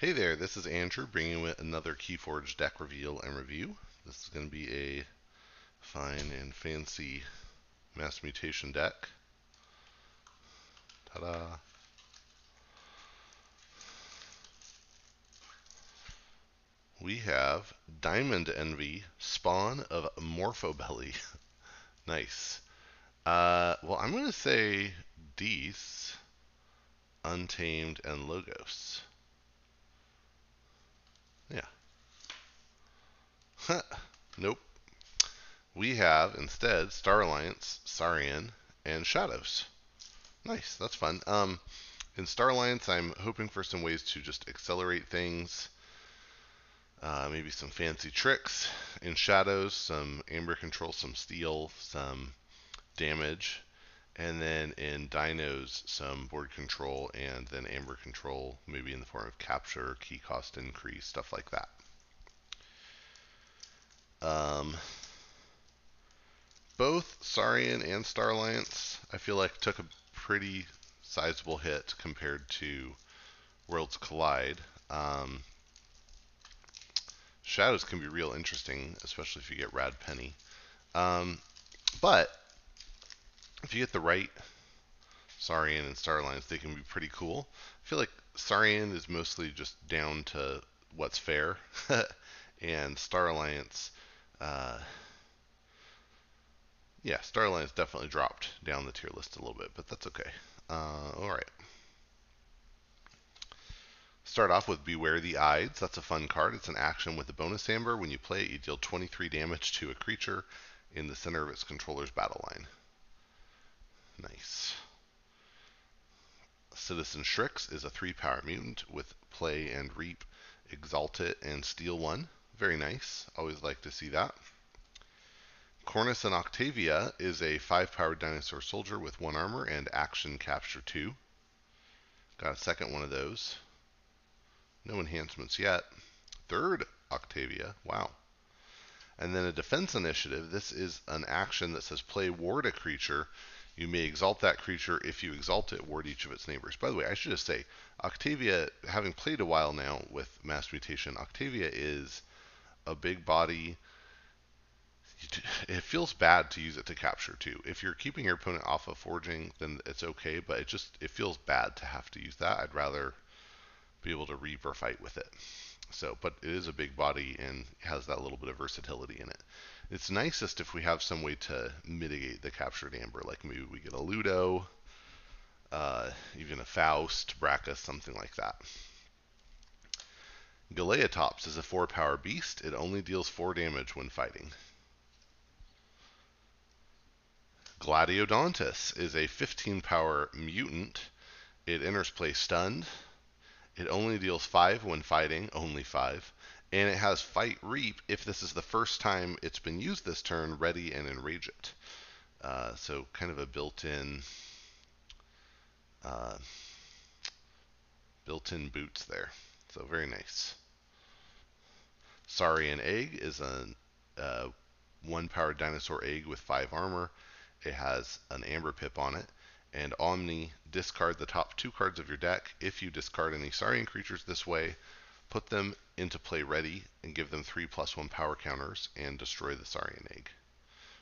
Hey 0.00 0.12
there, 0.12 0.36
this 0.36 0.56
is 0.56 0.64
Andrew 0.64 1.08
bringing 1.08 1.40
you 1.40 1.52
another 1.58 1.92
Keyforge 1.92 2.56
deck 2.56 2.78
reveal 2.78 3.18
and 3.18 3.36
review. 3.36 3.74
This 4.06 4.22
is 4.22 4.28
going 4.28 4.46
to 4.46 4.50
be 4.52 4.72
a 4.72 5.04
fine 5.80 6.30
and 6.38 6.54
fancy 6.54 7.24
mass 7.96 8.22
mutation 8.22 8.70
deck. 8.70 9.08
Ta-da! 11.06 11.56
We 17.00 17.16
have 17.16 17.72
Diamond 18.00 18.48
Envy, 18.50 19.02
Spawn 19.18 19.80
of 19.90 20.14
Morphobelly. 20.14 21.16
nice. 22.06 22.60
Uh, 23.26 23.74
well, 23.82 23.98
I'm 23.98 24.12
going 24.12 24.26
to 24.26 24.32
say 24.32 24.92
Dis, 25.36 26.14
Untamed, 27.24 28.00
and 28.04 28.28
Logos. 28.28 29.02
Nope. 34.38 34.58
We 35.74 35.96
have 35.96 36.36
instead 36.36 36.90
Star 36.90 37.20
Alliance, 37.20 37.80
Saurian, 37.84 38.52
and 38.84 39.06
Shadows. 39.06 39.66
Nice, 40.44 40.76
that's 40.76 40.94
fun. 40.94 41.20
Um, 41.26 41.60
in 42.16 42.24
Star 42.24 42.48
Alliance, 42.48 42.88
I'm 42.88 43.12
hoping 43.20 43.48
for 43.48 43.62
some 43.62 43.82
ways 43.82 44.02
to 44.12 44.20
just 44.20 44.48
accelerate 44.48 45.08
things. 45.08 45.68
Uh, 47.02 47.28
maybe 47.30 47.50
some 47.50 47.68
fancy 47.68 48.10
tricks. 48.10 48.68
In 49.02 49.14
Shadows, 49.14 49.74
some 49.74 50.22
Amber 50.30 50.54
control, 50.54 50.92
some 50.92 51.14
steel, 51.14 51.70
some 51.78 52.32
damage. 52.96 53.62
And 54.16 54.40
then 54.40 54.72
in 54.78 55.08
Dinos, 55.08 55.86
some 55.86 56.26
board 56.26 56.50
control 56.52 57.10
and 57.12 57.46
then 57.48 57.66
Amber 57.66 57.96
control, 57.96 58.58
maybe 58.66 58.94
in 58.94 59.00
the 59.00 59.06
form 59.06 59.28
of 59.28 59.38
capture, 59.38 59.96
key 60.00 60.18
cost 60.18 60.56
increase, 60.56 61.06
stuff 61.06 61.32
like 61.32 61.50
that. 61.50 61.68
Um, 64.20 64.76
both 66.76 67.18
Saurian 67.20 67.82
and 67.82 68.04
Star 68.04 68.30
Alliance, 68.30 68.98
I 69.12 69.18
feel 69.18 69.36
like 69.36 69.58
took 69.58 69.78
a 69.78 69.84
pretty 70.14 70.66
sizable 71.02 71.58
hit 71.58 71.94
compared 71.98 72.48
to 72.48 72.94
Worlds 73.66 73.96
Collide. 73.96 74.58
Um, 74.90 75.42
shadows 77.42 77.84
can 77.84 77.98
be 77.98 78.08
real 78.08 78.32
interesting, 78.32 78.96
especially 79.02 79.40
if 79.40 79.50
you 79.50 79.56
get 79.56 79.72
Rad 79.72 79.98
Penny. 80.00 80.34
Um, 80.94 81.38
but 82.00 82.30
if 83.62 83.74
you 83.74 83.80
get 83.80 83.92
the 83.92 84.00
right 84.00 84.30
Saurian 85.38 85.86
and 85.86 85.96
Star 85.96 86.18
Alliance, 86.18 86.46
they 86.46 86.58
can 86.58 86.74
be 86.74 86.82
pretty 86.82 87.08
cool. 87.12 87.48
I 87.52 87.88
feel 87.88 87.98
like 87.98 88.12
Saurian 88.34 88.92
is 88.92 89.08
mostly 89.08 89.50
just 89.50 89.74
down 89.88 90.24
to 90.24 90.62
what's 90.94 91.18
fair, 91.18 91.56
and 92.60 92.98
Star 92.98 93.28
Alliance, 93.28 93.90
uh, 94.40 94.78
yeah, 97.02 97.20
Star 97.20 97.50
has 97.60 97.72
definitely 97.72 98.08
dropped 98.08 98.50
down 98.64 98.84
the 98.84 98.92
tier 98.92 99.10
list 99.14 99.36
a 99.36 99.40
little 99.40 99.54
bit, 99.54 99.70
but 99.74 99.86
that's 99.88 100.06
okay. 100.06 100.30
Uh, 100.68 101.12
all 101.18 101.30
right. 101.30 101.50
Start 104.24 104.50
off 104.50 104.68
with 104.68 104.84
Beware 104.84 105.20
the 105.20 105.38
Ides. 105.38 105.80
That's 105.80 105.96
a 105.96 106.02
fun 106.02 106.28
card. 106.28 106.54
It's 106.54 106.68
an 106.68 106.76
action 106.76 107.16
with 107.16 107.30
a 107.30 107.32
bonus 107.32 107.68
amber. 107.70 107.96
When 107.96 108.10
you 108.10 108.18
play 108.18 108.42
it, 108.42 108.50
you 108.50 108.58
deal 108.58 108.76
23 108.76 109.30
damage 109.30 109.72
to 109.78 109.90
a 109.90 109.94
creature 109.94 110.44
in 110.94 111.06
the 111.06 111.16
center 111.16 111.42
of 111.42 111.48
its 111.48 111.64
controller's 111.64 112.10
battle 112.10 112.44
line. 112.50 112.66
Nice. 114.20 114.74
Citizen 116.74 117.22
Shrix 117.22 117.70
is 117.70 117.84
a 117.84 117.90
3 117.90 118.12
power 118.12 118.42
mutant 118.44 118.90
with 118.90 119.14
play 119.30 119.70
and 119.72 119.96
reap, 119.96 120.24
exalt 120.70 121.20
it, 121.20 121.38
and 121.42 121.64
steal 121.64 121.98
1. 121.98 122.28
Very 122.58 122.76
nice. 122.76 123.26
Always 123.36 123.62
like 123.62 123.80
to 123.82 123.92
see 123.92 124.08
that. 124.08 124.34
Cornicen 125.86 126.32
Octavia 126.32 127.12
is 127.18 127.40
a 127.40 127.58
5 127.58 127.92
power 127.92 128.14
dinosaur 128.14 128.60
soldier 128.60 128.98
with 128.98 129.20
1 129.20 129.36
armor 129.36 129.64
and 129.64 129.88
action 129.92 130.38
capture 130.38 130.80
2. 130.80 131.14
Got 132.38 132.54
a 132.54 132.56
second 132.56 132.92
one 132.92 133.02
of 133.02 133.10
those. 133.10 133.56
No 134.84 134.98
enhancements 134.98 135.58
yet. 135.58 135.84
Third 136.48 136.84
Octavia. 137.12 137.76
Wow. 137.84 138.10
And 139.18 139.34
then 139.34 139.44
a 139.44 139.52
defense 139.52 139.94
initiative. 139.94 140.50
This 140.50 140.72
is 140.72 141.00
an 141.06 141.24
action 141.28 141.72
that 141.74 141.84
says 141.84 142.00
play 142.00 142.28
ward 142.28 142.66
a 142.66 142.72
creature. 142.72 143.28
You 143.76 143.86
may 143.86 144.00
exalt 144.00 144.40
that 144.40 144.58
creature. 144.58 145.00
If 145.04 145.22
you 145.22 145.32
exalt 145.32 145.72
it, 145.72 145.86
ward 145.86 146.08
each 146.08 146.26
of 146.26 146.32
its 146.32 146.48
neighbors. 146.48 146.76
By 146.76 146.90
the 146.90 146.96
way, 146.96 147.06
I 147.06 147.14
should 147.14 147.30
just 147.30 147.46
say, 147.46 147.64
Octavia, 148.02 148.68
having 148.88 149.12
played 149.12 149.40
a 149.40 149.46
while 149.46 149.72
now 149.72 150.02
with 150.10 150.28
Mass 150.42 150.72
Mutation, 150.72 151.16
Octavia 151.16 151.70
is 151.72 152.22
a 152.86 152.94
big 152.94 153.24
body. 153.24 153.76
It 155.68 155.82
feels 155.82 156.12
bad 156.12 156.50
to 156.52 156.60
use 156.60 156.76
it 156.76 156.86
to 156.86 156.94
capture 156.94 157.36
too. 157.38 157.60
If 157.64 157.82
you're 157.82 157.94
keeping 157.94 158.24
your 158.24 158.34
opponent 158.34 158.64
off 158.66 158.86
of 158.88 158.98
forging, 158.98 159.52
then 159.58 159.80
it's 159.84 160.02
okay, 160.02 160.38
but 160.38 160.60
it 160.60 160.68
just 160.68 160.96
it 161.00 161.10
feels 161.10 161.36
bad 161.36 161.76
to 161.76 161.86
have 161.86 162.10
to 162.12 162.22
use 162.22 162.36
that. 162.36 162.60
I'd 162.60 162.74
rather 162.74 163.14
be 164.02 164.10
able 164.10 164.26
to 164.26 164.36
reap 164.36 164.64
or 164.64 164.74
fight 164.74 165.00
with 165.00 165.16
it. 165.16 165.28
So, 165.90 166.16
but 166.20 166.34
it 166.42 166.50
is 166.50 166.68
a 166.68 166.72
big 166.72 166.96
body 166.96 167.36
and 167.38 167.64
has 167.80 168.06
that 168.06 168.20
little 168.20 168.38
bit 168.38 168.50
of 168.50 168.58
versatility 168.58 169.18
in 169.20 169.28
it. 169.28 169.42
It's 169.90 170.10
nicest 170.10 170.60
if 170.60 170.74
we 170.74 170.82
have 170.82 171.02
some 171.02 171.22
way 171.22 171.34
to 171.36 171.72
mitigate 171.86 172.42
the 172.42 172.50
captured 172.50 172.94
amber, 172.94 173.22
like 173.24 173.44
maybe 173.44 173.64
we 173.70 173.80
get 173.80 173.94
a 173.94 174.00
Ludo, 174.00 174.68
uh, 175.72 176.10
even 176.38 176.60
a 176.60 176.64
Faust, 176.64 177.40
Brackus, 177.40 177.78
something 177.78 178.14
like 178.14 178.34
that. 178.36 178.60
Galeatops 180.74 181.46
is 181.46 181.56
a 181.56 181.62
4 181.62 181.86
power 181.86 182.16
beast. 182.16 182.60
It 182.60 182.74
only 182.74 183.00
deals 183.00 183.28
4 183.28 183.54
damage 183.54 183.96
when 183.96 184.10
fighting. 184.10 184.52
Gladiodontus 187.80 188.96
is 188.96 189.14
a 189.14 189.26
15 189.26 189.80
power 189.80 190.28
mutant. 190.34 191.00
It 191.64 191.82
enters 191.82 192.10
play 192.10 192.32
stunned. 192.32 192.86
It 193.76 193.88
only 193.88 194.18
deals 194.18 194.44
5 194.44 194.84
when 194.84 195.02
fighting, 195.02 195.48
only 195.52 195.84
5. 195.84 196.32
And 196.72 196.88
it 196.88 196.98
has 196.98 197.22
Fight 197.22 197.58
Reap 197.62 198.02
if 198.08 198.24
this 198.24 198.42
is 198.42 198.52
the 198.52 198.62
first 198.62 199.00
time 199.00 199.38
it's 199.42 199.60
been 199.60 199.80
used 199.80 200.04
this 200.04 200.20
turn, 200.20 200.58
ready 200.58 200.92
and 200.92 201.08
enrage 201.08 201.48
it. 201.48 201.72
Uh, 202.42 202.74
so 202.74 203.06
kind 203.12 203.30
of 203.30 203.38
a 203.38 203.46
built-in 203.46 204.22
uh, 206.04 206.36
built-in 208.26 208.68
boots 208.68 209.04
there. 209.04 209.30
So 209.72 209.84
very 209.84 210.06
nice. 210.06 210.54
Saurian 212.26 212.80
Egg 212.80 213.18
is 213.20 213.40
a 213.40 213.66
uh, 214.16 214.48
one 215.02 215.28
power 215.28 215.54
dinosaur 215.54 216.02
egg 216.04 216.26
with 216.26 216.40
five 216.40 216.72
armor. 216.72 217.10
It 217.62 217.74
has 217.74 218.18
an 218.30 218.44
amber 218.44 218.72
pip 218.72 218.98
on 218.98 219.14
it 219.14 219.26
and 219.72 219.94
Omni, 219.98 220.52
discard 220.70 221.18
the 221.18 221.26
top 221.26 221.56
two 221.56 221.70
cards 221.70 221.98
of 221.98 222.08
your 222.08 222.16
deck. 222.16 222.54
If 222.60 222.82
you 222.82 222.90
discard 222.90 223.34
any 223.34 223.50
Saurian 223.50 223.86
creatures 223.86 224.24
this 224.24 224.46
way, 224.46 224.76
put 225.28 225.46
them 225.46 225.76
into 225.96 226.18
play 226.18 226.42
ready 226.42 226.84
and 227.02 227.14
give 227.14 227.30
them 227.30 227.44
3 227.44 227.66
plus 227.66 227.96
1 227.96 228.08
power 228.08 228.34
counters 228.34 228.88
and 228.96 229.18
destroy 229.18 229.54
the 229.54 229.66
Saurian 229.66 230.06
egg. 230.10 230.30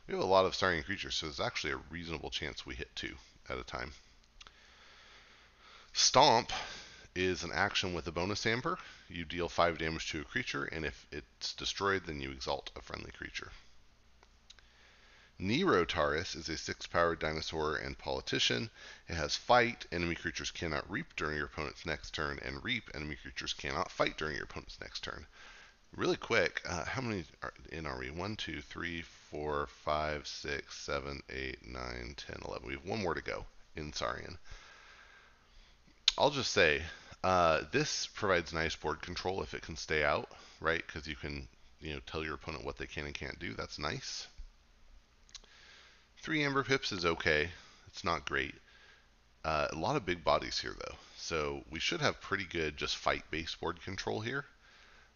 We 0.06 0.15
have 0.15 0.22
a 0.22 0.26
lot 0.26 0.47
of 0.47 0.55
Saurian 0.55 0.84
creatures, 0.84 1.15
so 1.15 1.26
there's 1.26 1.41
actually 1.41 1.72
a 1.75 1.81
reasonable 1.91 2.31
chance 2.31 2.66
we 2.66 2.75
hit 2.75 2.94
two 2.97 3.16
at 3.49 3.59
a 3.59 3.65
time. 3.65 3.93
Stomp 5.93 6.53
is 7.16 7.43
an 7.43 7.50
action 7.53 7.94
with 7.94 8.06
a 8.06 8.12
bonus 8.12 8.44
amber. 8.44 8.78
You 9.09 9.25
deal 9.25 9.49
5 9.49 9.78
damage 9.78 10.10
to 10.10 10.21
a 10.21 10.25
creature, 10.25 10.65
and 10.65 10.84
if 10.84 11.06
it's 11.10 11.54
destroyed, 11.54 12.04
then 12.06 12.21
you 12.21 12.31
exalt 12.31 12.71
a 12.77 12.82
friendly 12.82 13.10
creature. 13.12 13.50
Nerotaurus 15.41 16.34
is 16.34 16.49
a 16.49 16.56
6 16.56 16.87
powered 16.87 17.19
dinosaur 17.19 17.76
and 17.76 17.99
politician. 17.99 18.71
It 19.09 19.15
has 19.15 19.37
fight, 19.37 19.87
enemy 19.93 20.15
creatures 20.15 20.50
cannot 20.50 20.91
reap 20.91 21.15
during 21.16 21.37
your 21.37 21.47
opponent's 21.47 21.84
next 21.87 22.12
turn, 22.12 22.38
and 22.41 22.62
reap, 22.62 22.91
enemy 22.94 23.16
creatures 23.16 23.53
cannot 23.53 23.91
fight 23.91 24.16
during 24.16 24.34
your 24.34 24.44
opponent's 24.44 24.81
next 24.81 25.00
turn. 25.00 25.26
Really 25.93 26.17
quick, 26.17 26.62
uh, 26.67 26.85
how 26.85 27.00
many 27.00 27.25
are 27.43 27.52
in 27.70 27.87
are 27.87 27.99
we? 27.99 28.11
1, 28.11 28.37
2, 28.37 28.61
3, 28.61 29.02
4, 29.02 29.67
5, 29.67 30.26
6, 30.26 30.79
7, 30.79 31.23
8, 31.29 31.67
9, 31.67 32.14
10, 32.17 32.38
11. 32.44 32.67
We 32.67 32.75
have 32.75 32.85
one 32.85 33.02
more 33.02 33.14
to 33.14 33.23
go 33.23 33.46
in 33.75 33.93
Saurian. 33.93 34.38
I'll 36.19 36.31
just 36.31 36.52
say, 36.52 36.82
uh, 37.25 37.63
this 37.73 38.07
provides 38.07 38.53
nice 38.53 38.77
board 38.77 39.03
control 39.03 39.43
if 39.43 39.55
it 39.55 39.63
can 39.63 39.77
stay 39.77 40.05
out, 40.05 40.31
right? 40.61 40.83
Because 40.87 41.07
you 41.07 41.17
can 41.17 41.49
you 41.81 41.95
know, 41.95 42.01
tell 42.07 42.25
your 42.25 42.35
opponent 42.35 42.65
what 42.65 42.79
they 42.79 42.87
can 42.87 43.07
and 43.07 43.15
can't 43.15 43.39
do. 43.39 43.55
That's 43.55 43.79
nice. 43.79 44.27
Three 46.23 46.43
Amber 46.43 46.65
Pips 46.65 46.93
is 46.93 47.05
okay. 47.05 47.51
It's 47.87 48.05
not 48.05 48.29
great. 48.29 48.55
Uh, 49.45 49.69
a 49.71 49.77
lot 49.77 49.97
of 49.97 50.05
big 50.05 50.25
bodies 50.25 50.59
here, 50.59 50.75
though. 50.79 50.97
So 51.17 51.63
we 51.71 51.79
should 51.79 52.01
have 52.01 52.21
pretty 52.21 52.45
good 52.45 52.77
just 52.77 52.97
fight-based 52.97 53.61
board 53.61 53.81
control 53.83 54.21
here. 54.21 54.45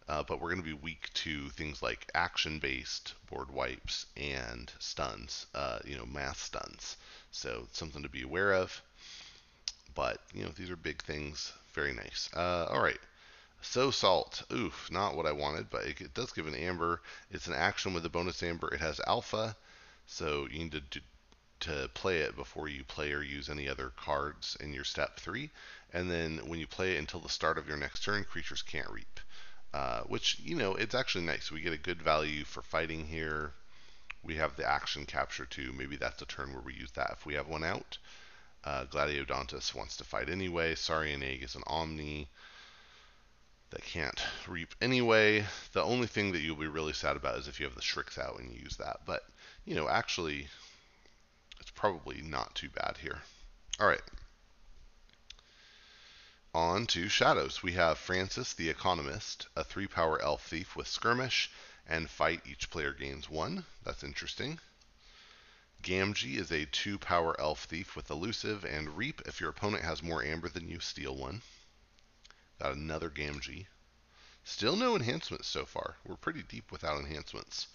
Uh, 0.09 0.25
but 0.25 0.41
we're 0.41 0.51
going 0.51 0.63
to 0.63 0.69
be 0.69 0.73
weak 0.73 1.09
to 1.15 1.49
things 1.51 1.83
like 1.83 2.11
action-based 2.15 3.15
board 3.31 3.51
wipes 3.51 4.07
and 4.17 4.73
stuns, 4.81 5.47
uh, 5.55 5.79
you 5.85 5.97
know, 5.97 6.07
mass 6.07 6.39
stuns. 6.39 6.97
So 7.31 7.69
something 7.73 8.03
to 8.03 8.09
be 8.09 8.23
aware 8.23 8.55
of. 8.55 8.83
But, 9.95 10.21
you 10.33 10.45
know, 10.45 10.51
these 10.51 10.71
are 10.71 10.77
big 10.77 11.03
things. 11.03 11.53
Very 11.73 11.93
nice. 11.93 12.29
Uh, 12.35 12.67
all 12.71 12.83
right. 12.83 13.01
So 13.63 13.91
Salt. 13.91 14.43
Oof, 14.53 14.91
not 14.91 15.17
what 15.17 15.27
I 15.27 15.33
wanted, 15.33 15.71
but 15.71 15.85
it, 15.85 16.01
it, 16.01 16.15
does 16.15 16.33
give 16.33 16.47
an 16.47 16.55
amber. 16.55 17.03
It's 17.31 17.47
an 17.47 17.55
action 17.55 17.93
with 17.93 18.05
a 18.07 18.09
bonus 18.09 18.43
amber. 18.43 18.73
It 18.73 18.81
has 18.81 19.01
alpha, 19.07 19.57
so 20.07 20.49
you 20.51 20.61
need 20.61 20.73
to 20.73 20.81
do, 20.81 21.01
to 21.61 21.91
play 21.93 22.21
it 22.21 22.35
before 22.35 22.69
you 22.69 22.85
play 22.85 23.13
or 23.13 23.23
use 23.23 23.51
any 23.51 23.69
other 23.69 23.91
cards 23.91 24.57
in 24.61 24.73
your 24.73 24.85
step 24.85 25.21
three. 25.21 25.51
And 25.93 26.11
then 26.11 26.39
when 26.49 26.59
you 26.59 26.67
play 26.67 26.97
it 26.97 26.99
until 26.99 27.21
the 27.21 27.29
start 27.29 27.59
of 27.59 27.69
your 27.69 27.77
next 27.77 28.03
turn, 28.03 28.25
creatures 28.25 28.63
can't 28.63 28.91
reap. 28.91 29.21
Uh, 29.73 30.01
which, 30.03 30.41
you 30.41 30.57
know, 30.57 30.75
it's 30.75 30.95
actually 30.95 31.25
nice. 31.25 31.51
We 31.51 31.61
get 31.61 31.73
a 31.73 31.79
good 31.79 32.03
value 32.03 32.45
for 32.45 32.63
fighting 32.63 33.07
here. 33.07 33.53
We 34.23 34.37
have 34.37 34.57
the 34.57 34.69
action 34.69 35.07
capture 35.07 35.47
too. 35.47 35.73
Maybe 35.73 35.97
that's 35.97 36.23
a 36.23 36.27
turn 36.27 36.53
where 36.53 36.63
we 36.63 36.75
use 36.75 36.91
that 36.93 37.13
if 37.13 37.27
we 37.27 37.35
have 37.35 37.47
one 37.47 37.63
out. 37.63 37.99
Uh, 38.63 38.85
Gladiodontus 38.85 39.75
wants 39.75 39.97
to 39.97 40.05
fight 40.05 40.29
anyway. 40.29 40.75
Saurian 40.75 41.23
Egg 41.23 41.43
is 41.43 41.55
an 41.55 41.63
Omni 41.67 42.29
that 43.71 43.85
can't 43.85 44.21
reap 44.47 44.75
anyway. 44.83 45.45
The 45.73 45.83
only 45.83 46.07
thing 46.07 46.33
that 46.33 46.41
you'll 46.41 46.57
be 46.57 46.67
really 46.67 46.93
sad 46.93 47.17
about 47.17 47.39
is 47.39 47.49
if 47.49 47.59
you 47.59 47.67
have 47.67 47.75
the 47.75 47.83
Shrix 47.83 48.19
out 48.19 48.39
and 48.39 48.53
you 48.53 48.61
use 48.61 48.77
that. 48.77 49.01
But, 49.07 49.23
you 49.65 49.75
know, 49.75 49.89
actually, 49.89 50.49
it's 51.61 51.71
probably 51.71 52.21
not 52.21 52.55
too 52.55 52.69
bad 52.69 52.99
here. 53.01 53.21
All 53.79 53.87
right. 53.87 54.03
On 56.53 56.87
to 56.89 57.09
Shadows. 57.09 57.63
We 57.63 57.73
have 57.73 57.97
Francis 57.97 58.55
the 58.55 58.69
Economist, 58.69 59.47
a 59.57 59.63
three 59.63 59.87
power 59.87 60.21
elf 60.21 60.45
thief 60.47 60.75
with 60.75 60.89
skirmish 60.89 61.51
and 61.89 62.11
fight. 62.11 62.43
Each 62.45 62.69
player 62.69 62.93
gains 62.93 63.31
one. 63.31 63.65
That's 63.85 64.03
interesting. 64.03 64.59
Gamgee 65.83 66.37
is 66.37 66.51
a 66.51 66.67
two 66.67 66.99
power 66.99 67.35
elf 67.41 67.65
thief 67.65 67.97
with 67.97 68.11
elusive 68.11 68.65
and 68.65 68.99
reap. 68.99 69.23
If 69.25 69.41
your 69.41 69.49
opponent 69.49 69.83
has 69.83 70.03
more 70.03 70.23
amber 70.23 70.51
than 70.51 70.69
you, 70.69 70.79
steal 70.79 71.17
one. 71.17 71.41
Got 72.61 72.75
another 72.75 73.09
Gamgee. 73.09 73.67
Still 74.45 74.77
no 74.77 74.95
enhancements 74.95 75.49
so 75.49 75.65
far. 75.65 75.97
We're 76.05 76.17
pretty 76.17 76.43
deep 76.43 76.71
without 76.71 76.99
enhancements. 76.99 77.67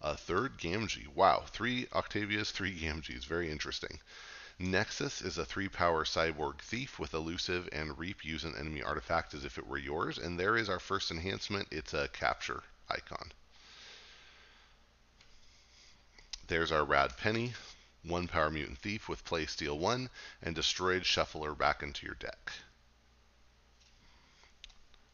A 0.00 0.16
third 0.16 0.58
Gamgee. 0.58 1.06
Wow, 1.06 1.44
three 1.48 1.86
Octavias, 1.92 2.50
three 2.50 2.76
Gamgees. 2.76 3.24
Very 3.24 3.50
interesting. 3.50 4.00
Nexus 4.58 5.22
is 5.22 5.38
a 5.38 5.44
three 5.44 5.68
power 5.68 6.04
cyborg 6.04 6.60
thief 6.60 6.98
with 6.98 7.14
elusive 7.14 7.68
and 7.70 7.96
reap. 7.96 8.24
Use 8.24 8.42
an 8.42 8.56
enemy 8.56 8.82
artifact 8.82 9.32
as 9.32 9.44
if 9.44 9.58
it 9.58 9.66
were 9.66 9.78
yours. 9.78 10.18
And 10.18 10.40
there 10.40 10.56
is 10.56 10.68
our 10.68 10.80
first 10.80 11.12
enhancement. 11.12 11.68
It's 11.70 11.94
a 11.94 12.08
capture 12.08 12.64
icon. 12.88 13.32
There's 16.46 16.72
our 16.72 16.84
Rad 16.84 17.16
Penny, 17.16 17.54
one 18.02 18.28
power 18.28 18.50
mutant 18.50 18.78
thief 18.78 19.08
with 19.08 19.24
play 19.24 19.46
steal 19.46 19.78
one, 19.78 20.10
and 20.42 20.54
destroyed 20.54 21.06
shuffler 21.06 21.54
back 21.54 21.82
into 21.82 22.04
your 22.04 22.16
deck. 22.16 22.52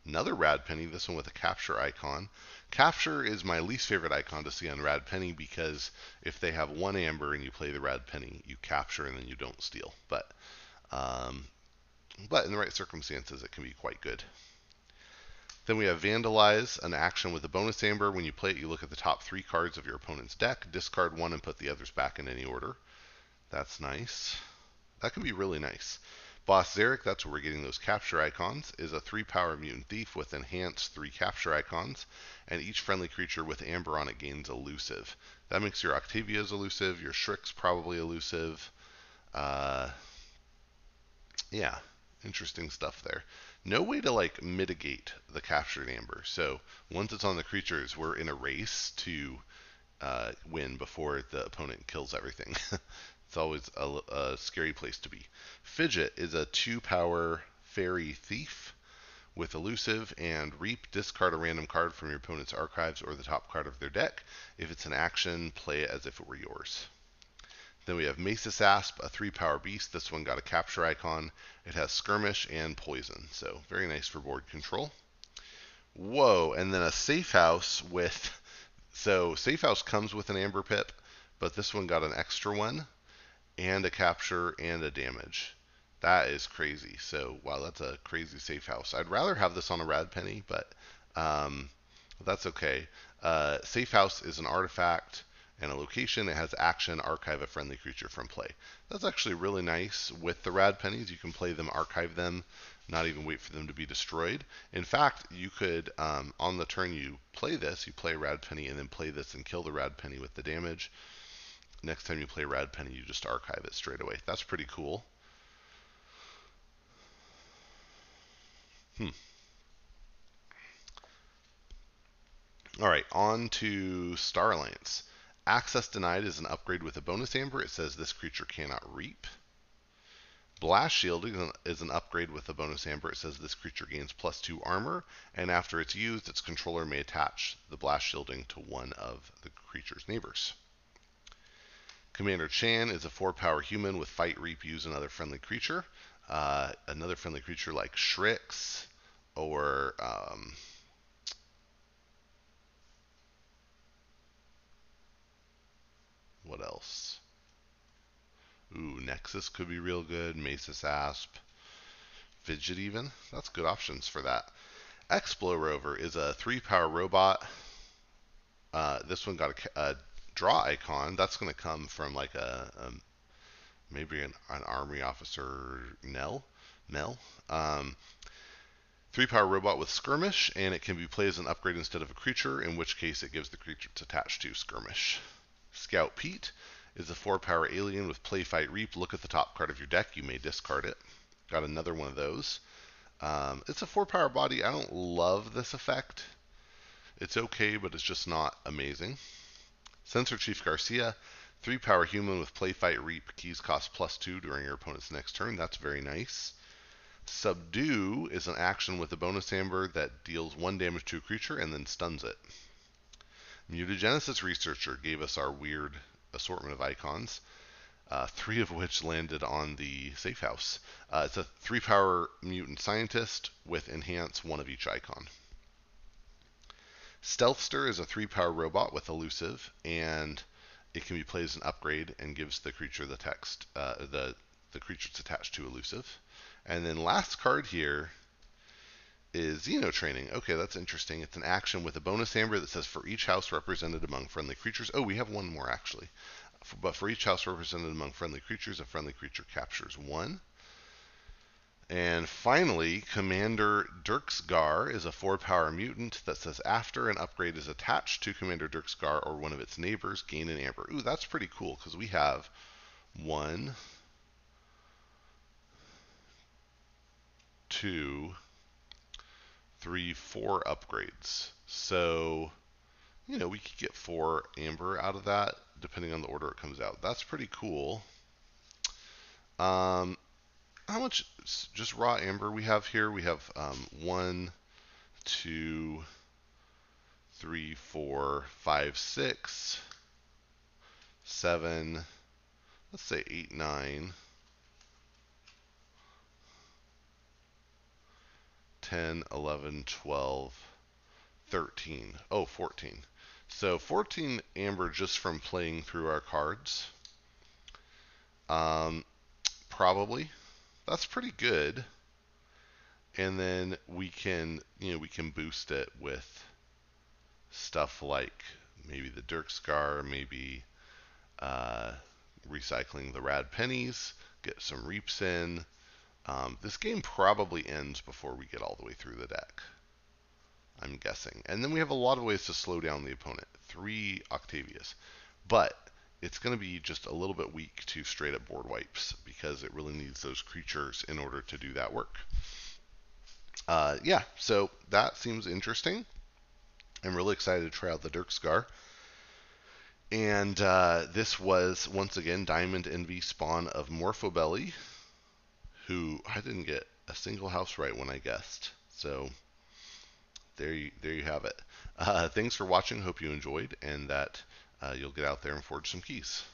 Another 0.05 0.35
Rad 0.35 0.65
Penny, 0.65 0.87
this 0.87 1.07
one 1.07 1.17
with 1.17 1.29
a 1.29 1.33
capture 1.33 1.79
icon. 1.79 2.31
Capture 2.71 3.23
is 3.23 3.45
my 3.45 3.61
least 3.61 3.87
favorite 3.87 4.13
icon 4.13 4.43
to 4.45 4.51
see 4.51 4.69
on 4.69 4.81
Rad 4.81 5.07
Penny 5.07 5.31
because 5.31 5.93
if 6.23 6.41
they 6.41 6.51
have 6.51 6.71
one 6.71 6.97
amber 6.97 7.33
and 7.33 7.45
you 7.45 7.51
play 7.51 7.71
the 7.71 7.81
Rad 7.81 8.07
Penny, 8.07 8.43
you 8.45 8.57
capture 8.63 9.07
and 9.07 9.17
then 9.17 9.29
you 9.29 9.37
don't 9.37 9.63
steal. 9.63 9.95
But 10.09 10.33
um, 10.91 11.47
but 12.29 12.45
in 12.45 12.51
the 12.51 12.59
right 12.59 12.73
circumstances, 12.73 13.43
it 13.43 13.53
can 13.53 13.63
be 13.63 13.73
quite 13.73 14.01
good. 14.01 14.25
Then 15.71 15.79
we 15.79 15.85
have 15.85 16.03
Vandalize, 16.03 16.83
an 16.83 16.95
action 16.95 17.33
with 17.33 17.45
a 17.45 17.49
bonus 17.49 17.85
amber. 17.85 18.11
When 18.11 18.25
you 18.25 18.33
play 18.33 18.51
it, 18.51 18.57
you 18.57 18.67
look 18.67 18.83
at 18.83 18.91
the 18.91 18.97
top 18.97 19.23
three 19.23 19.45
cards 19.45 19.79
of 19.79 19.87
your 19.87 19.95
opponent's 19.95 20.35
deck, 20.35 20.67
discard 20.73 21.17
one, 21.17 21.33
and 21.33 21.41
put 21.41 21.59
the 21.59 21.69
others 21.69 21.93
back 21.93 22.19
in 22.19 22.27
any 22.27 22.45
order. 22.45 22.77
That's 23.51 23.79
nice. 23.79 24.37
That 25.01 25.13
can 25.13 25.23
be 25.23 25.31
really 25.31 25.61
nice. 25.61 26.01
Boss 26.45 26.75
Zarek, 26.75 27.05
that's 27.05 27.25
where 27.25 27.35
we're 27.35 27.39
getting 27.39 27.63
those 27.63 27.79
capture 27.79 28.21
icons, 28.21 28.73
is 28.79 28.93
a 28.93 28.99
three 28.99 29.23
power 29.23 29.57
mutant 29.57 29.87
thief 29.87 30.17
with 30.17 30.35
enhanced 30.35 30.93
three 30.93 31.09
capture 31.09 31.55
icons, 31.55 32.05
and 32.49 32.61
each 32.61 32.81
friendly 32.81 33.07
creature 33.07 33.45
with 33.45 33.63
amber 33.63 33.97
on 33.97 34.09
it 34.09 34.19
gains 34.19 34.49
elusive. 34.49 35.17
That 35.51 35.63
makes 35.63 35.85
your 35.85 35.95
Octavias 35.95 36.51
elusive, 36.51 37.01
your 37.01 37.13
Shrix 37.13 37.53
probably 37.53 37.99
elusive. 37.99 38.73
Uh, 39.33 39.91
yeah, 41.53 41.79
interesting 42.25 42.71
stuff 42.71 43.05
there. 43.05 43.23
No 43.65 43.83
way 43.83 44.01
to 44.01 44.11
like 44.11 44.43
mitigate 44.43 45.13
the 45.33 45.41
captured 45.41 45.89
amber. 45.89 46.23
So 46.25 46.61
once 46.91 47.13
it's 47.13 47.25
on 47.25 47.37
the 47.37 47.45
creatures, 47.45 47.97
we're 47.97 48.17
in 48.17 48.29
a 48.29 48.35
race 48.35 48.93
to 48.97 49.43
uh, 50.01 50.33
win 50.49 50.77
before 50.77 51.23
the 51.31 51.45
opponent 51.45 51.87
kills 51.87 52.15
everything. 52.15 52.57
It's 53.31 53.37
always 53.37 53.71
a, 53.77 54.01
a 54.09 54.37
scary 54.37 54.73
place 54.73 54.99
to 54.99 55.09
be. 55.09 55.29
Fidget 55.63 56.15
is 56.17 56.35
a 56.35 56.47
two 56.47 56.81
power 56.81 57.45
fairy 57.63 58.13
thief 58.15 58.75
with 59.37 59.55
elusive 59.55 60.13
and 60.19 60.53
reap. 60.61 60.91
Discard 60.91 61.33
a 61.33 61.37
random 61.37 61.69
card 61.69 61.95
from 61.95 62.09
your 62.09 62.17
opponent's 62.17 62.53
archives 62.53 63.03
or 63.03 63.15
the 63.15 63.23
top 63.23 63.49
card 63.49 63.69
of 63.69 63.79
their 63.79 63.89
deck. 63.89 64.25
If 64.59 64.73
it's 64.73 64.85
an 64.85 64.93
action, 64.93 65.53
play 65.53 65.83
it 65.83 65.91
as 65.91 66.07
if 66.07 66.19
it 66.19 66.27
were 66.27 66.35
yours. 66.35 66.89
Then 67.91 67.97
we 67.97 68.05
have 68.05 68.19
Masis 68.19 68.61
Asp, 68.61 69.01
a 69.03 69.09
three 69.09 69.33
power 69.33 69.59
beast. 69.59 69.93
This 69.93 70.13
one 70.13 70.23
got 70.23 70.39
a 70.39 70.43
capture 70.43 70.85
icon. 70.85 71.33
It 71.67 71.75
has 71.75 71.91
skirmish 71.91 72.47
and 72.49 72.77
poison, 72.77 73.27
so 73.33 73.63
very 73.69 73.89
nice 73.89 74.07
for 74.07 74.21
board 74.21 74.47
control. 74.47 74.93
Whoa, 75.95 76.53
and 76.53 76.73
then 76.73 76.83
a 76.83 76.93
safe 76.93 77.33
house 77.33 77.83
with 77.83 78.41
so 78.95 79.35
safe 79.35 79.63
house 79.63 79.83
comes 79.83 80.15
with 80.15 80.31
an 80.31 80.37
amber 80.37 80.63
pip, 80.63 80.93
but 81.41 81.57
this 81.57 81.75
one 81.75 81.89
got 81.89 82.05
an 82.05 82.13
extra 82.15 82.57
one 82.57 82.87
and 83.59 83.85
a 83.85 83.91
capture 83.91 84.55
and 84.61 84.85
a 84.85 84.93
damage. 84.93 85.57
That 85.99 86.29
is 86.29 86.47
crazy. 86.47 86.97
So, 87.01 87.41
wow, 87.43 87.59
that's 87.59 87.81
a 87.81 87.99
crazy 88.05 88.39
safe 88.39 88.67
house. 88.67 88.95
I'd 88.95 89.09
rather 89.09 89.35
have 89.35 89.57
this 89.57 89.73
on 89.73 89.81
a 89.81 89.85
rad 89.85 90.13
penny, 90.13 90.45
but 90.47 90.71
um, 91.17 91.71
that's 92.25 92.47
okay. 92.47 92.87
Uh, 93.21 93.59
safe 93.65 93.91
house 93.91 94.23
is 94.23 94.39
an 94.39 94.47
artifact 94.47 95.25
and 95.61 95.71
a 95.71 95.75
location. 95.75 96.29
It 96.29 96.37
has 96.37 96.55
action, 96.59 97.01
archive 97.01 97.43
a 97.43 97.47
friendly 97.47 97.77
creature 97.77 98.09
from 98.09 98.29
play. 98.29 98.49
That's 98.89 99.05
actually 99.05 99.35
really 99.35 99.63
nice. 99.63 100.11
With 100.11 100.43
the 100.43 100.53
rad 100.53 100.79
pennies, 100.79 101.11
you 101.11 101.17
can 101.17 101.33
play 101.33 101.53
them, 101.53 101.71
archive 101.73 102.15
them, 102.15 102.45
not 102.89 103.07
even 103.07 103.25
wait 103.25 103.41
for 103.41 103.53
them 103.53 103.67
to 103.67 103.73
be 103.73 103.87
destroyed. 103.87 104.45
In 104.73 104.85
fact, 104.85 105.27
you 105.31 105.51
could, 105.51 105.91
um, 105.99 106.35
on 106.41 106.57
the 106.57 106.67
turn 106.67 106.93
you 106.93 107.19
play 107.33 107.57
this, 107.57 107.87
you 107.87 107.93
play 107.93 108.17
rad 108.17 108.43
penny 108.43 108.69
and 108.69 108.79
then 108.79 108.89
play 108.89 109.11
this 109.11 109.35
and 109.35 109.45
kill 109.45 109.63
the 109.63 109.73
rad 109.73 109.97
penny 109.97 110.19
with 110.19 110.35
the 110.35 110.43
damage 110.43 110.91
next 111.83 112.05
time 112.05 112.21
you 112.21 112.27
play 112.27 112.45
Rad 112.45 112.73
Penny, 112.73 112.93
you 112.93 113.03
just 113.03 113.27
archive 113.27 113.65
it 113.65 113.75
straight 113.75 114.01
away. 114.01 114.17
That's 114.27 114.43
pretty 114.43 114.67
cool. 114.69 115.05
Hmm. 118.99 119.09
All 122.81 122.89
right, 122.89 123.05
on 123.13 123.49
to 123.51 124.17
Star 124.17 124.53
Alliance. 124.53 125.05
Access 125.51 125.89
denied 125.89 126.23
is 126.23 126.39
an 126.39 126.47
upgrade 126.47 126.85
with 126.85 126.97
a 126.97 127.01
bonus 127.01 127.35
amber. 127.35 127.61
It 127.61 127.71
says 127.71 127.97
this 127.97 128.13
creature 128.13 128.45
cannot 128.45 128.95
reap. 128.95 129.27
Blast 130.61 130.95
Shield 130.95 131.27
is 131.65 131.81
an 131.81 131.91
upgrade 131.91 132.31
with 132.31 132.49
a 132.49 132.55
bonus 132.55 132.87
amber. 132.87 133.11
It 133.11 133.17
says 133.17 133.37
this 133.37 133.57
creature 133.57 133.87
gains 133.87 134.13
plus 134.13 134.41
two 134.41 134.63
armor, 134.63 135.05
and 135.35 135.51
after 135.51 135.81
it's 135.81 135.97
used, 135.97 136.29
its 136.29 136.41
controller 136.41 136.85
may 136.87 137.01
attach 137.01 137.59
the 137.69 137.77
blast 137.77 138.07
shielding 138.07 138.45
to 138.45 138.61
one 138.61 138.93
of 138.93 139.33
the 139.43 139.51
creature's 139.51 140.07
neighbors. 140.07 140.53
Commander 142.13 142.47
Chan 142.47 142.89
is 142.89 143.05
a 143.05 143.11
four 143.11 143.33
power 143.33 143.61
human 143.61 143.99
with 143.99 144.09
fight, 144.09 144.39
reap, 144.39 144.65
use 144.65 144.87
another 144.87 145.09
friendly 145.09 145.41
creature. 145.41 145.85
Uh, 146.29 146.71
another 146.87 147.17
friendly 147.17 147.41
creature 147.41 147.73
like 147.73 147.97
Shrix 147.97 148.87
or 149.35 149.97
um, 149.99 150.55
what 156.61 156.67
else? 156.67 157.19
Ooh, 158.77 159.01
Nexus 159.01 159.49
could 159.49 159.69
be 159.69 159.79
real 159.79 160.03
good. 160.03 160.37
Masis 160.37 160.85
Asp. 160.85 161.37
Fidget 162.43 162.79
even. 162.79 163.11
That's 163.33 163.49
good 163.49 163.65
options 163.65 164.07
for 164.07 164.23
that. 164.23 164.51
Explo 165.11 165.59
Rover 165.59 165.97
is 165.97 166.17
a 166.17 166.35
three 166.35 166.61
power 166.61 166.89
robot. 166.89 167.43
Uh, 168.73 169.01
this 169.09 169.27
one 169.27 169.37
got 169.37 169.59
a, 169.75 169.81
a 169.81 169.97
draw 170.35 170.63
icon, 170.63 171.17
that's 171.17 171.37
going 171.37 171.51
to 171.51 171.57
come 171.57 171.87
from 171.87 172.15
like 172.15 172.35
a, 172.35 172.71
a 172.79 172.93
maybe 173.91 174.21
an, 174.21 174.33
an, 174.51 174.63
army 174.65 175.03
officer 175.03 175.81
Nell. 176.05 176.45
Nell. 176.89 177.19
Um, 177.49 177.97
three 179.13 179.27
power 179.27 179.47
robot 179.47 179.79
with 179.79 179.91
skirmish, 179.91 180.53
and 180.55 180.75
it 180.75 180.83
can 180.83 180.97
be 180.97 181.09
played 181.09 181.29
as 181.29 181.39
an 181.39 181.49
upgrade 181.49 181.77
instead 181.77 182.03
of 182.03 182.11
a 182.11 182.15
creature, 182.15 182.63
in 182.63 182.77
which 182.77 182.99
case 182.99 183.23
it 183.23 183.33
gives 183.33 183.49
the 183.49 183.57
creature 183.57 183.89
it's 183.93 184.03
attached 184.03 184.43
to 184.43 184.55
skirmish. 184.55 185.19
Scout 185.81 186.15
Pete 186.15 186.53
is 186.95 187.09
a 187.09 187.15
four 187.15 187.39
power 187.39 187.67
alien 187.73 188.07
with 188.07 188.23
play 188.23 188.45
fight 188.45 188.71
reap. 188.71 188.97
Look 188.97 189.15
at 189.15 189.23
the 189.23 189.29
top 189.29 189.57
card 189.57 189.71
of 189.71 189.79
your 189.79 189.87
deck. 189.87 190.15
You 190.15 190.23
may 190.23 190.37
discard 190.37 190.85
it. 190.85 190.99
Got 191.51 191.65
another 191.65 191.95
one 191.95 192.09
of 192.09 192.17
those. 192.17 192.61
Um, 193.23 193.63
it's 193.67 193.81
a 193.81 193.87
four 193.87 194.05
power 194.05 194.29
body. 194.29 194.63
I 194.63 194.73
don't 194.73 194.93
love 194.93 195.55
this 195.55 195.73
effect. 195.73 196.23
It's 197.17 197.39
okay, 197.39 197.79
but 197.79 197.95
it's 197.95 198.03
just 198.03 198.29
not 198.29 198.59
amazing. 198.67 199.17
Sensor 200.05 200.37
Chief 200.37 200.63
Garcia, 200.63 201.17
3 201.63 201.79
power 201.79 202.05
human 202.05 202.41
with 202.41 202.53
play 202.53 202.75
fight 202.75 203.03
reap. 203.03 203.35
Keys 203.37 203.63
cost 203.63 203.95
plus 203.95 204.19
2 204.19 204.41
during 204.41 204.65
your 204.65 204.75
opponent's 204.75 205.11
next 205.11 205.35
turn. 205.35 205.57
That's 205.57 205.79
very 205.79 206.03
nice. 206.03 206.53
Subdue 207.25 208.29
is 208.31 208.49
an 208.49 208.57
action 208.57 208.99
with 208.99 209.13
a 209.13 209.17
bonus 209.17 209.51
amber 209.51 209.89
that 209.89 210.25
deals 210.25 210.55
one 210.57 210.77
damage 210.77 211.07
to 211.07 211.17
a 211.17 211.21
creature 211.21 211.57
and 211.57 211.73
then 211.73 211.87
stuns 211.87 212.23
it. 212.23 212.37
Mutagenesis 213.71 214.43
Researcher 214.43 214.97
gave 214.97 215.23
us 215.23 215.39
our 215.39 215.53
weird 215.53 215.95
assortment 216.35 216.75
of 216.75 216.81
icons, 216.81 217.41
uh, 218.11 218.27
three 218.27 218.61
of 218.61 218.73
which 218.73 219.05
landed 219.05 219.45
on 219.45 219.77
the 219.77 220.13
safe 220.15 220.41
house. 220.41 220.81
Uh, 221.09 221.23
it's 221.27 221.37
a 221.37 221.45
three 221.45 221.79
power 221.79 222.29
mutant 222.43 222.81
scientist 222.81 223.51
with 223.65 223.89
enhance 223.89 224.43
one 224.43 224.59
of 224.59 224.69
each 224.69 224.89
icon. 224.89 225.29
Stealthster 227.23 227.89
is 227.89 228.01
a 228.01 228.05
three 228.05 228.27
power 228.27 228.51
robot 228.51 228.93
with 228.93 229.09
elusive, 229.09 229.73
and 229.85 230.43
it 230.93 231.05
can 231.05 231.17
be 231.17 231.23
played 231.23 231.45
as 231.45 231.55
an 231.55 231.63
upgrade 231.63 232.17
and 232.19 232.35
gives 232.35 232.59
the 232.59 232.73
creature 232.73 233.07
the 233.07 233.17
text, 233.17 233.67
uh, 233.77 233.95
the 234.07 234.35
the 234.73 234.81
creature 234.81 235.09
it's 235.11 235.21
attached 235.21 235.55
to 235.55 235.67
elusive. 235.67 236.19
And 236.67 236.85
then 236.85 236.97
last 236.97 237.39
card 237.39 237.67
here 237.67 238.11
is 239.33 239.63
Xeno 239.63 239.93
Training. 239.93 240.31
Okay, 240.33 240.55
that's 240.55 240.77
interesting. 240.77 241.21
It's 241.21 241.37
an 241.37 241.45
action 241.45 241.85
with 241.85 241.97
a 241.97 242.01
bonus 242.01 242.35
amber 242.35 242.59
that 242.59 242.71
says 242.71 242.87
for 242.87 243.07
each 243.07 243.27
house 243.27 243.53
represented 243.53 244.05
among 244.05 244.29
friendly 244.29 244.55
creatures. 244.55 244.91
Oh, 244.93 245.03
we 245.03 245.17
have 245.17 245.31
one 245.31 245.47
more 245.47 245.71
actually. 245.71 246.09
But 246.81 246.97
for 246.97 247.09
each 247.09 247.25
house 247.25 247.47
represented 247.47 247.91
among 247.91 248.13
friendly 248.13 248.41
creatures, 248.41 248.81
a 248.81 248.85
friendly 248.85 249.13
creature 249.13 249.45
captures 249.55 249.97
one. 249.97 250.41
And 251.89 252.29
finally, 252.29 253.01
Commander 253.01 253.89
Dirksgar 254.05 254.89
is 254.95 255.05
a 255.05 255.13
four 255.13 255.39
power 255.39 255.73
mutant 255.73 256.23
that 256.25 256.37
says 256.37 256.61
after 256.65 257.11
an 257.11 257.19
upgrade 257.19 257.57
is 257.57 257.67
attached 257.67 258.23
to 258.23 258.35
Commander 258.35 258.69
Dirksgar 258.69 259.27
or 259.27 259.37
one 259.37 259.53
of 259.53 259.61
its 259.61 259.77
neighbors, 259.77 260.23
gain 260.23 260.49
an 260.49 260.59
amber. 260.61 260.89
Ooh, 260.93 261.03
that's 261.03 261.25
pretty 261.25 261.49
cool 261.49 261.77
because 261.77 261.97
we 261.97 262.07
have 262.09 262.49
one, 263.17 263.75
two, 267.69 268.35
three, 269.81 270.13
four 270.13 270.63
upgrades. 270.67 271.51
So, 271.67 272.51
you 273.27 273.39
know, 273.39 273.49
we 273.49 273.59
could 273.59 273.77
get 273.79 273.95
four 273.95 274.45
amber 274.59 275.01
out 275.01 275.15
of 275.15 275.25
that, 275.25 275.55
depending 275.81 276.13
on 276.13 276.23
the 276.23 276.29
order 276.29 276.49
it 276.49 276.57
comes 276.57 276.81
out. 276.81 277.01
That's 277.03 277.23
pretty 277.23 277.49
cool. 277.51 278.03
Um, 279.59 280.17
how 280.89 281.01
much 281.01 281.27
just 281.75 281.95
raw 281.95 282.17
amber 282.17 282.51
we 282.51 282.63
have 282.65 282.87
here? 282.87 283.11
We 283.11 283.23
have 283.23 283.51
um, 283.57 283.87
one, 284.03 284.51
two, 285.25 286.05
three, 287.35 287.75
four, 287.75 288.45
five, 288.59 288.99
six, 288.99 289.81
seven, 291.25 292.01
let's 292.93 293.03
say 293.03 293.23
eight, 293.31 293.53
nine. 293.53 294.13
10, 298.91 299.23
11, 299.31 299.85
12, 299.87 300.53
13. 301.47 302.15
Oh, 302.29 302.45
14. 302.45 303.05
So 303.47 303.79
14 303.79 304.41
amber 304.57 304.89
just 304.91 305.21
from 305.21 305.39
playing 305.39 305.83
through 305.83 306.09
our 306.09 306.21
cards. 306.21 306.91
Um, 308.49 309.05
probably. 309.69 310.33
That's 310.89 311.07
pretty 311.07 311.31
good. 311.37 311.85
And 313.17 313.39
then 313.39 313.77
we 313.87 314.09
can, 314.09 314.59
you 314.81 314.95
know, 314.95 314.99
we 314.99 315.07
can 315.07 315.31
boost 315.31 315.71
it 315.71 315.89
with 316.01 316.45
stuff 317.53 318.03
like 318.03 318.43
maybe 318.89 319.09
the 319.09 319.23
Dirk 319.23 319.51
Scar, 319.51 320.03
maybe 320.03 320.65
uh, 321.39 321.93
recycling 322.51 323.13
the 323.13 323.21
Rad 323.21 323.53
Pennies, 323.53 324.15
get 324.43 324.61
some 324.61 324.85
reaps 324.85 325.23
in, 325.23 325.65
um, 326.31 326.57
this 326.63 326.77
game 326.77 327.01
probably 327.01 327.69
ends 327.69 328.01
before 328.01 328.35
we 328.35 328.47
get 328.47 328.63
all 328.63 328.77
the 328.79 328.87
way 328.87 328.93
through 328.93 329.17
the 329.17 329.27
deck. 329.27 329.61
I'm 330.81 330.97
guessing. 330.97 331.43
And 331.47 331.63
then 331.63 331.73
we 331.73 331.81
have 331.81 331.91
a 331.91 331.95
lot 331.95 332.19
of 332.19 332.25
ways 332.25 332.47
to 332.47 332.55
slow 332.55 332.81
down 332.81 333.05
the 333.05 333.13
opponent. 333.13 333.49
Three 333.67 334.23
Octavius. 334.31 334.95
But 335.49 335.77
it's 336.23 336.39
going 336.39 336.55
to 336.55 336.61
be 336.61 336.79
just 336.79 337.07
a 337.07 337.15
little 337.15 337.35
bit 337.35 337.53
weak 337.53 337.83
to 337.87 338.05
straight 338.05 338.35
up 338.35 338.47
board 338.47 338.69
wipes 338.69 339.13
because 339.25 339.65
it 339.65 339.75
really 339.75 339.93
needs 339.93 340.23
those 340.23 340.41
creatures 340.41 341.05
in 341.09 341.19
order 341.19 341.43
to 341.43 341.59
do 341.59 341.73
that 341.73 341.93
work. 341.93 342.17
Uh, 343.67 343.97
yeah, 344.05 344.23
so 344.39 344.71
that 344.91 345.17
seems 345.17 345.49
interesting. 345.49 346.07
I'm 347.03 347.17
really 347.17 347.33
excited 347.33 347.65
to 347.65 347.77
try 347.77 347.91
out 347.91 348.03
the 348.03 348.09
Dirk 348.11 348.31
Scar. 348.31 348.69
And 350.13 350.61
uh, 350.61 351.07
this 351.13 351.41
was, 351.41 351.89
once 351.89 352.17
again, 352.17 352.45
Diamond 352.45 352.87
Envy 352.87 353.21
spawn 353.21 353.67
of 353.67 353.89
Morphobelly 353.89 354.73
who 355.91 356.21
I 356.25 356.41
didn't 356.41 356.69
get 356.69 356.87
a 357.09 357.15
single 357.17 357.49
house 357.49 357.77
right 357.77 357.97
when 357.97 358.11
I 358.11 358.19
guessed. 358.19 358.71
So 358.91 359.29
there 360.55 360.73
you, 360.73 360.93
there 361.03 361.13
you 361.13 361.25
have 361.25 361.45
it. 361.45 361.61
Uh, 361.99 362.29
thanks 362.29 362.55
for 362.55 362.65
watching. 362.65 363.03
Hope 363.03 363.21
you 363.21 363.33
enjoyed 363.33 363.77
and 363.83 364.09
that 364.09 364.41
uh, 364.81 364.95
you'll 364.97 365.11
get 365.11 365.25
out 365.25 365.43
there 365.43 365.53
and 365.53 365.65
forge 365.65 365.91
some 365.91 366.01
keys. 366.01 366.45